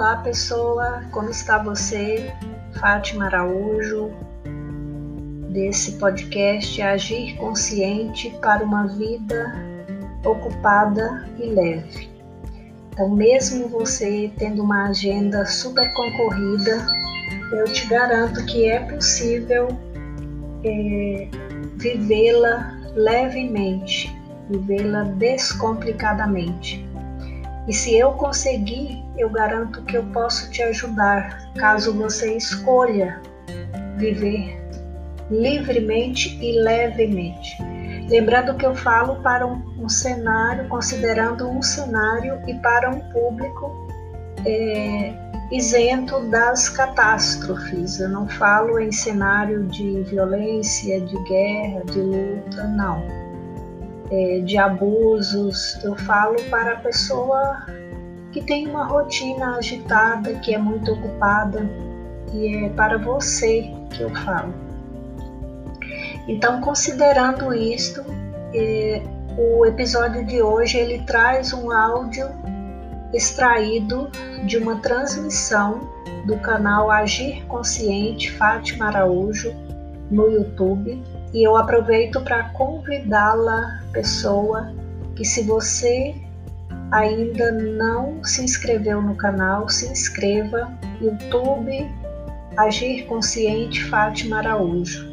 [0.00, 2.32] Olá, pessoa, como está você?
[2.80, 4.10] Fátima Araújo,
[5.52, 9.52] desse podcast Agir Consciente para uma Vida
[10.24, 12.08] Ocupada e Leve.
[12.90, 16.82] Então, mesmo você tendo uma agenda super concorrida,
[17.52, 19.68] eu te garanto que é possível
[20.64, 21.28] é,
[21.76, 26.88] vivê-la levemente, vivê-la descomplicadamente.
[27.70, 33.22] E se eu conseguir, eu garanto que eu posso te ajudar, caso você escolha
[33.96, 34.60] viver
[35.30, 37.62] livremente e levemente.
[38.08, 43.88] Lembrando que eu falo para um, um cenário, considerando um cenário e para um público
[44.44, 45.12] é,
[45.52, 48.00] isento das catástrofes.
[48.00, 53.29] Eu não falo em cenário de violência, de guerra, de luta, não.
[54.10, 57.64] É, de abusos, eu falo para a pessoa
[58.32, 61.68] que tem uma rotina agitada, que é muito ocupada,
[62.32, 64.52] e é para você que eu falo.
[66.26, 68.04] Então, considerando isto,
[68.54, 69.02] é,
[69.36, 72.28] o episódio de hoje ele traz um áudio
[73.12, 74.10] extraído
[74.44, 75.80] de uma transmissão
[76.26, 79.54] do canal Agir Consciente Fátima Araújo
[80.10, 81.02] no YouTube
[81.32, 84.72] e eu aproveito para convidá-la, pessoa,
[85.14, 86.14] que se você
[86.90, 90.70] ainda não se inscreveu no canal, se inscreva.
[91.00, 91.90] YouTube
[92.56, 95.10] Agir Consciente Fátima Araújo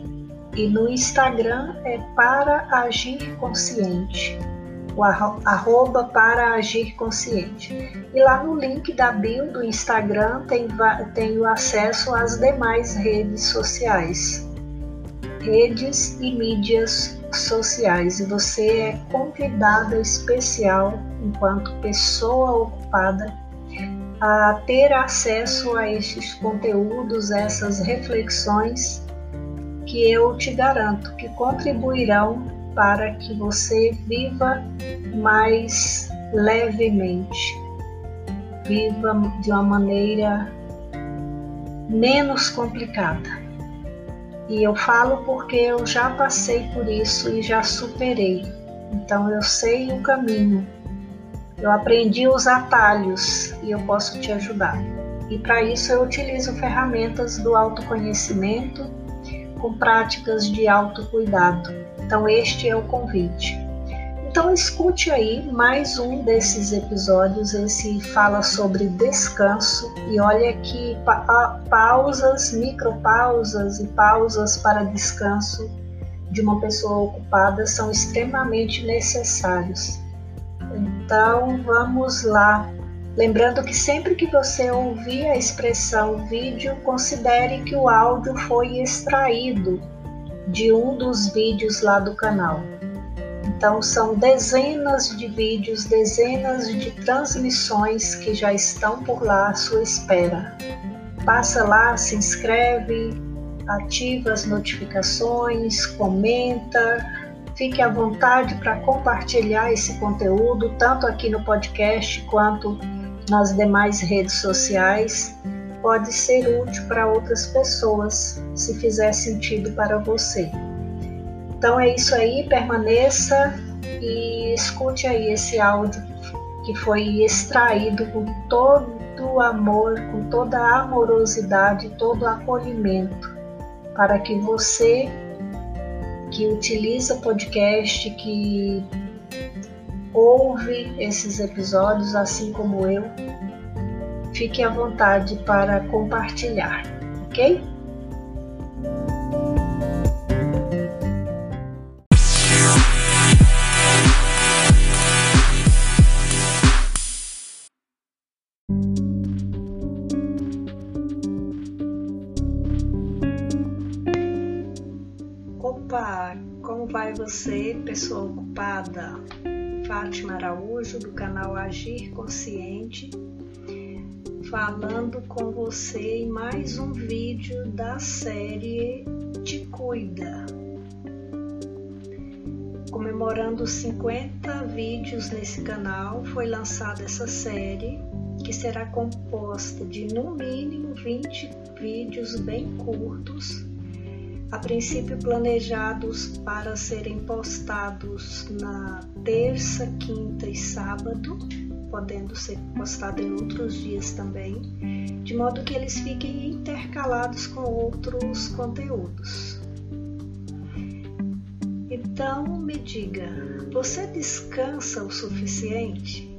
[0.58, 4.38] e no Instagram é para agir consciente,
[4.96, 7.72] o arroba para agir consciente.
[8.12, 10.68] E lá no link da bio do Instagram tem,
[11.14, 14.47] tem o acesso às demais redes sociais,
[15.48, 18.20] redes e mídias sociais.
[18.20, 23.34] E você é convidada especial, enquanto pessoa ocupada,
[24.20, 29.06] a ter acesso a esses conteúdos, essas reflexões
[29.86, 32.44] que eu te garanto que contribuirão
[32.76, 34.64] para que você viva
[35.16, 37.56] mais levemente,
[38.66, 40.52] viva de uma maneira
[41.90, 43.37] menos complicada.
[44.50, 48.46] E eu falo porque eu já passei por isso e já superei.
[48.94, 50.66] Então eu sei o caminho.
[51.58, 54.78] Eu aprendi os atalhos e eu posso te ajudar.
[55.30, 58.86] E para isso eu utilizo ferramentas do autoconhecimento
[59.60, 61.74] com práticas de autocuidado.
[62.00, 63.58] Então, este é o convite.
[64.38, 67.56] Então, escute aí mais um desses episódios.
[67.56, 75.68] Esse fala sobre descanso e olha que pa pausas, micropausas e pausas para descanso
[76.30, 80.00] de uma pessoa ocupada são extremamente necessários.
[80.72, 82.72] Então, vamos lá
[83.16, 89.82] Lembrando que sempre que você ouvir a expressão vídeo, considere que o áudio foi extraído
[90.50, 92.62] de um dos vídeos lá do canal.
[93.58, 99.82] Então, são dezenas de vídeos, dezenas de transmissões que já estão por lá à sua
[99.82, 100.56] espera.
[101.26, 103.20] Passa lá, se inscreve,
[103.68, 107.04] ativa as notificações, comenta,
[107.56, 112.78] fique à vontade para compartilhar esse conteúdo, tanto aqui no podcast quanto
[113.28, 115.36] nas demais redes sociais
[115.82, 120.48] pode ser útil para outras pessoas, se fizer sentido para você.
[121.58, 123.54] Então é isso aí, permaneça
[124.02, 126.02] e escute aí esse áudio
[126.64, 133.36] que foi extraído com todo amor, com toda amorosidade, todo acolhimento,
[133.96, 135.10] para que você
[136.32, 138.84] que utiliza podcast, que
[140.14, 143.04] ouve esses episódios, assim como eu,
[144.34, 146.84] fique à vontade para compartilhar,
[147.28, 147.64] ok?
[165.88, 169.14] Opa, como vai você, pessoa ocupada?
[169.88, 173.10] Fátima Araújo, do canal Agir Consciente,
[174.50, 179.06] falando com você em mais um vídeo da série
[179.46, 180.46] Te Cuida.
[182.92, 187.98] Comemorando 50 vídeos nesse canal, foi lançada essa série
[188.44, 191.50] que será composta de no mínimo 20
[191.80, 193.67] vídeos bem curtos
[194.52, 201.38] a princípio planejados para serem postados na terça, quinta e sábado,
[201.92, 204.62] podendo ser postado em outros dias também,
[205.24, 209.60] de modo que eles fiquem intercalados com outros conteúdos.
[211.90, 213.30] Então me diga,
[213.72, 216.30] você descansa o suficiente?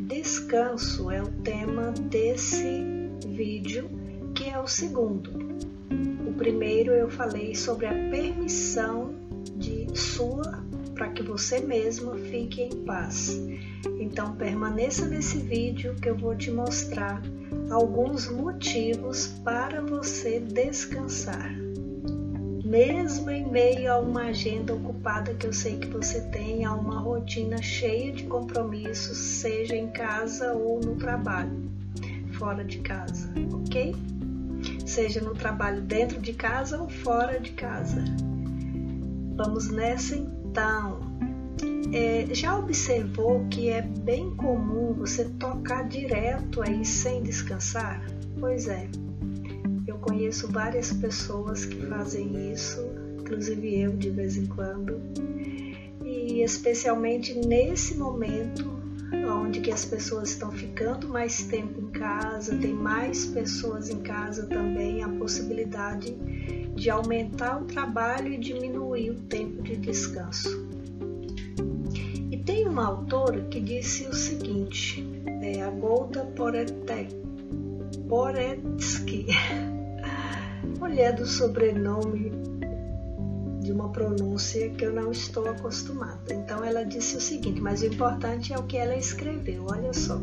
[0.00, 2.84] Descanso é o tema desse
[3.26, 3.90] vídeo,
[4.34, 5.51] que é o segundo.
[6.42, 9.14] Primeiro eu falei sobre a permissão
[9.54, 10.60] de sua
[10.92, 13.40] para que você mesmo fique em paz.
[14.00, 17.22] Então permaneça nesse vídeo que eu vou te mostrar
[17.70, 21.54] alguns motivos para você descansar
[22.64, 26.98] mesmo em meio a uma agenda ocupada que eu sei que você tem, a uma
[26.98, 31.70] rotina cheia de compromissos, seja em casa ou no trabalho,
[32.32, 33.94] fora de casa, ok?
[34.86, 38.04] Seja no trabalho dentro de casa ou fora de casa.
[39.36, 41.00] Vamos nessa então.
[41.92, 48.02] É, já observou que é bem comum você tocar direto aí sem descansar?
[48.40, 48.88] Pois é,
[50.02, 52.80] conheço várias pessoas que fazem isso,
[53.18, 55.00] inclusive eu de vez em quando.
[56.04, 58.71] E especialmente nesse momento
[59.14, 64.46] onde que as pessoas estão ficando mais tempo em casa, tem mais pessoas em casa
[64.46, 66.16] também, a possibilidade
[66.74, 70.66] de aumentar o trabalho e diminuir o tempo de descanso.
[72.30, 75.06] E tem uma autora que disse o seguinte,
[75.42, 76.24] é a Golda
[78.08, 79.26] Poretsky,
[80.80, 82.41] mulher do sobrenome
[83.72, 86.32] uma pronúncia que eu não estou acostumada.
[86.32, 90.20] Então ela disse o seguinte, mas o importante é o que ela escreveu, olha só.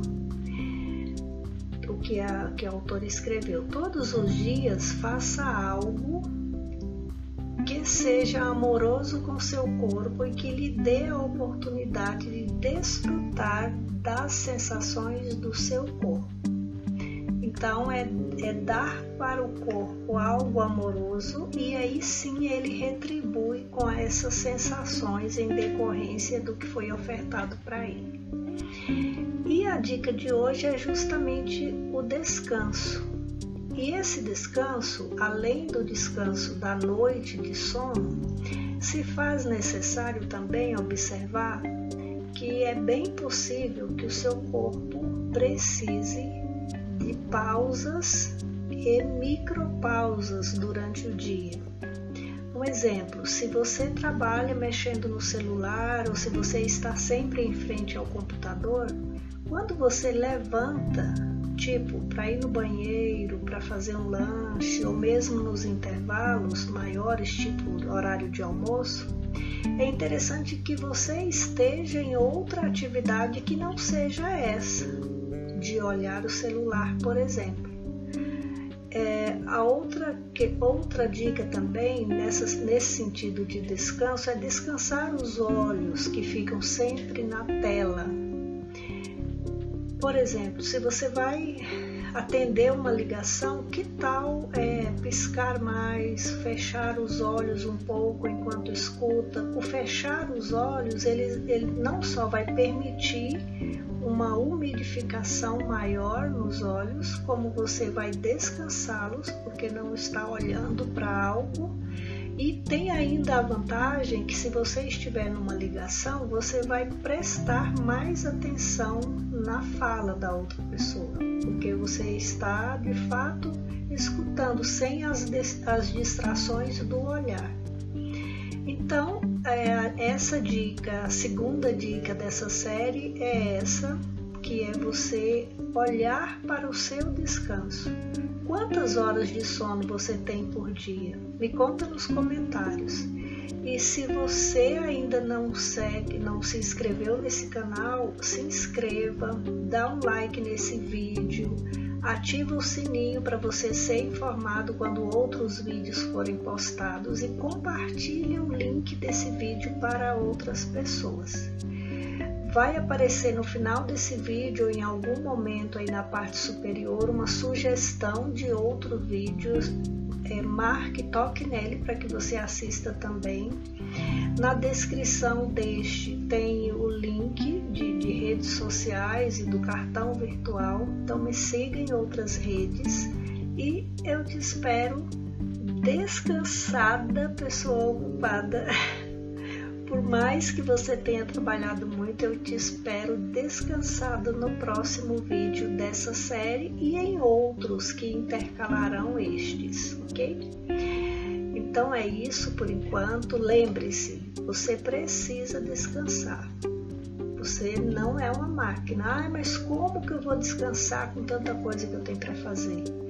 [1.87, 3.63] O que a, que a autora escreveu.
[3.63, 6.21] Todos os dias faça algo
[7.65, 14.31] que seja amoroso com seu corpo e que lhe dê a oportunidade de desfrutar das
[14.31, 16.48] sensações do seu corpo.
[17.59, 18.07] Então é,
[18.41, 25.37] é dar para o corpo algo amoroso e aí sim ele retribui com essas sensações
[25.37, 28.21] em decorrência do que foi ofertado para ele.
[29.45, 33.05] E a dica de hoje é justamente o descanso.
[33.75, 38.21] E esse descanso, além do descanso da noite de sono,
[38.79, 41.61] se faz necessário também observar
[42.33, 45.01] que é bem possível que o seu corpo
[45.33, 46.38] precise
[46.99, 48.35] de pausas
[48.69, 51.59] e micropausas durante o dia.
[52.53, 57.97] Um exemplo, se você trabalha mexendo no celular ou se você está sempre em frente
[57.97, 58.87] ao computador,
[59.47, 61.13] quando você levanta,
[61.55, 67.85] tipo para ir no banheiro, para fazer um lanche ou mesmo nos intervalos maiores, tipo
[67.89, 69.07] horário de almoço,
[69.77, 74.85] é interessante que você esteja em outra atividade que não seja essa,
[75.79, 77.71] de olhar o celular, por exemplo.
[78.91, 85.39] É, a outra, que, outra dica também nessa, nesse sentido de descanso é descansar os
[85.39, 88.05] olhos que ficam sempre na tela.
[90.01, 91.55] Por exemplo, se você vai
[92.13, 99.43] atender uma ligação, que tal é, piscar mais, fechar os olhos um pouco enquanto escuta?
[99.55, 103.39] O fechar os olhos, ele, ele não só vai permitir
[104.01, 111.77] uma umidificação maior nos olhos, como você vai descansá-los, porque não está olhando para algo.
[112.39, 118.25] E tem ainda a vantagem que se você estiver numa ligação, você vai prestar mais
[118.25, 123.51] atenção na fala da outra pessoa, porque você está de fato
[123.91, 125.29] escutando sem as,
[125.67, 127.51] as distrações do olhar.
[128.65, 133.99] Então, é, essa dica, a segunda dica dessa série é essa,
[134.41, 137.89] que é você olhar para o seu descanso.
[138.45, 141.19] Quantas horas de sono você tem por dia?
[141.39, 143.07] Me conta nos comentários.
[143.63, 149.99] E se você ainda não segue, não se inscreveu nesse canal, se inscreva, dá um
[150.03, 151.55] like nesse vídeo,
[152.01, 158.51] ativa o sininho para você ser informado quando outros vídeos forem postados e compartilhe o
[158.51, 161.51] link desse vídeo para outras pessoas.
[162.51, 168.31] Vai aparecer no final desse vídeo em algum momento aí na parte superior uma sugestão
[168.31, 169.53] de outro vídeo.
[170.25, 173.51] É, marque, toque nele para que você assista também.
[174.39, 180.87] Na descrição deste tem o link de, de redes sociais e do cartão virtual.
[181.03, 183.09] Então me siga em outras redes
[183.57, 185.01] e eu te espero
[185.81, 188.65] descansada, pessoa ocupada.
[189.89, 196.13] por mais que você tenha trabalhado muito, eu te espero descansado no próximo vídeo dessa
[196.13, 200.51] série e em outros que intercalarão estes, ok?
[201.55, 203.35] Então é isso por enquanto.
[203.35, 206.47] Lembre-se, você precisa descansar.
[207.39, 209.03] Você não é uma máquina.
[209.05, 213.08] Ah, mas como que eu vou descansar com tanta coisa que eu tenho para fazer?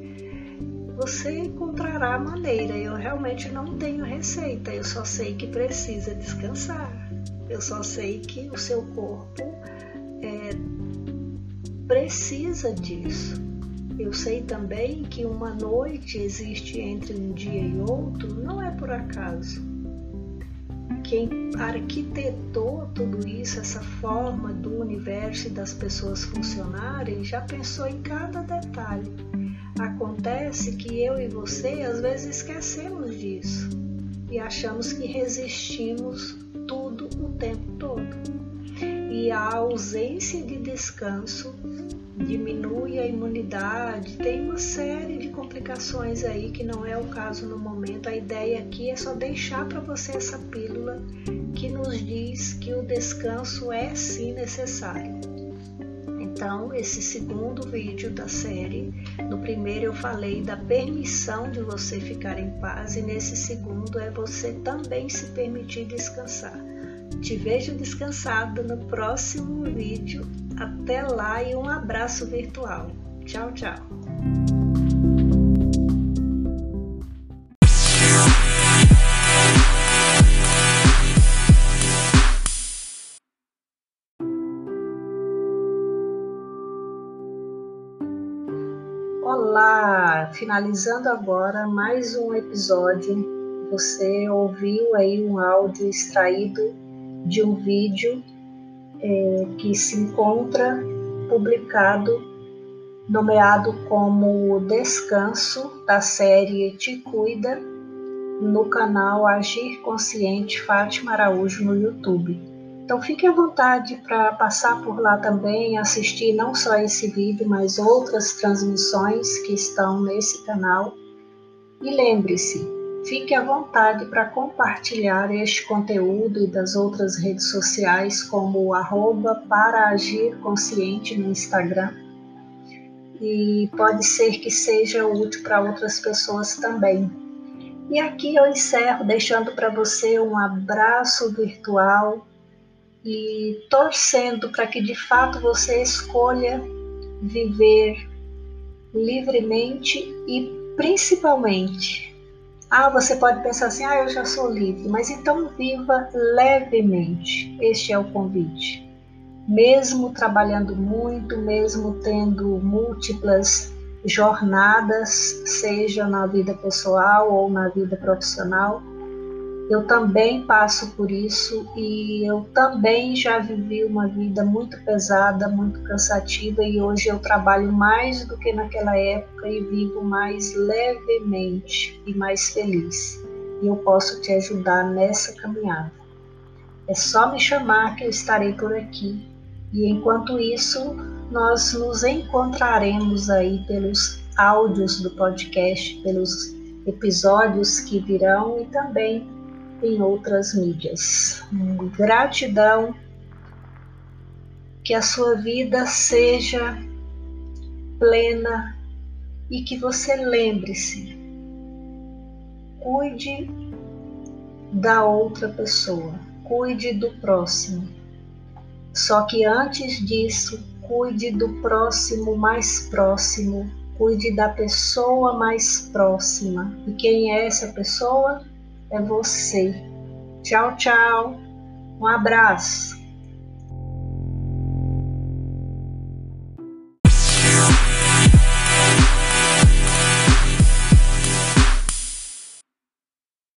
[1.00, 2.76] Você encontrará a maneira.
[2.78, 4.74] Eu realmente não tenho receita.
[4.74, 6.92] Eu só sei que precisa descansar.
[7.50, 9.42] Eu só sei que o seu corpo
[10.22, 10.50] é,
[11.88, 13.42] precisa disso.
[13.98, 18.92] Eu sei também que uma noite existe entre um dia e outro, não é por
[18.92, 19.70] acaso
[21.10, 28.00] quem arquitetou tudo isso, essa forma do universo e das pessoas funcionarem, já pensou em
[28.04, 29.12] cada detalhe.
[29.80, 33.70] Acontece que eu e você às vezes esquecemos disso
[34.30, 38.40] e achamos que resistimos tudo o tempo todo.
[39.10, 41.56] E a ausência de descanso
[42.18, 47.58] diminui a imunidade, tem uma série de complicações aí que não é o caso no
[47.58, 48.10] momento.
[48.10, 51.02] A ideia aqui é só deixar para você essa pílula
[51.56, 55.29] que nos diz que o descanso é sim necessário.
[56.32, 58.94] Então, esse segundo vídeo da série,
[59.30, 64.10] no primeiro eu falei da permissão de você ficar em paz e nesse segundo é
[64.12, 66.58] você também se permitir descansar.
[67.22, 70.22] Te vejo descansado no próximo vídeo.
[70.58, 72.92] Até lá e um abraço virtual.
[73.26, 74.59] Tchau, tchau.
[89.50, 93.68] Olá, finalizando agora mais um episódio.
[93.72, 96.72] Você ouviu aí um áudio extraído
[97.26, 98.24] de um vídeo
[99.02, 100.80] é, que se encontra
[101.28, 102.22] publicado,
[103.10, 107.60] nomeado como Descanso, da série Te Cuida,
[108.40, 112.40] no canal Agir Consciente Fátima Araújo no YouTube.
[112.90, 117.78] Então fique à vontade para passar por lá também, assistir não só esse vídeo, mas
[117.78, 120.96] outras transmissões que estão nesse canal.
[121.84, 122.68] E lembre-se,
[123.06, 129.90] Fique à vontade para compartilhar este conteúdo e das outras redes sociais, como arroba para
[129.90, 131.94] agir consciente no Instagram.
[133.22, 137.10] E pode ser que seja útil para outras pessoas também.
[137.90, 142.26] E aqui eu encerro deixando para você um abraço virtual
[143.04, 146.62] e torcendo para que de fato você escolha
[147.22, 148.10] viver
[148.94, 152.10] livremente e principalmente
[152.70, 157.58] ah, você pode pensar assim: ah, eu já sou livre, mas então viva levemente.
[157.60, 158.88] Este é o convite.
[159.48, 163.74] Mesmo trabalhando muito, mesmo tendo múltiplas
[164.06, 165.10] jornadas,
[165.46, 168.84] seja na vida pessoal ou na vida profissional,
[169.70, 175.80] eu também passo por isso e eu também já vivi uma vida muito pesada, muito
[175.84, 182.16] cansativa e hoje eu trabalho mais do que naquela época e vivo mais levemente e
[182.16, 183.24] mais feliz.
[183.62, 185.92] E eu posso te ajudar nessa caminhada.
[186.88, 189.24] É só me chamar que eu estarei por aqui.
[189.72, 190.96] E enquanto isso,
[191.30, 196.56] nós nos encontraremos aí pelos áudios do podcast, pelos
[196.88, 199.39] episódios que virão e também
[199.82, 201.44] em outras mídias.
[201.98, 202.96] Gratidão,
[204.84, 206.78] que a sua vida seja
[208.00, 208.78] plena
[209.50, 211.18] e que você lembre-se,
[212.80, 213.50] cuide
[214.72, 217.88] da outra pessoa, cuide do próximo.
[218.94, 226.74] Só que antes disso, cuide do próximo mais próximo, cuide da pessoa mais próxima.
[226.88, 228.44] E quem é essa pessoa?
[228.92, 229.74] É você.
[230.44, 231.40] Tchau, tchau.
[232.00, 232.99] Um abraço.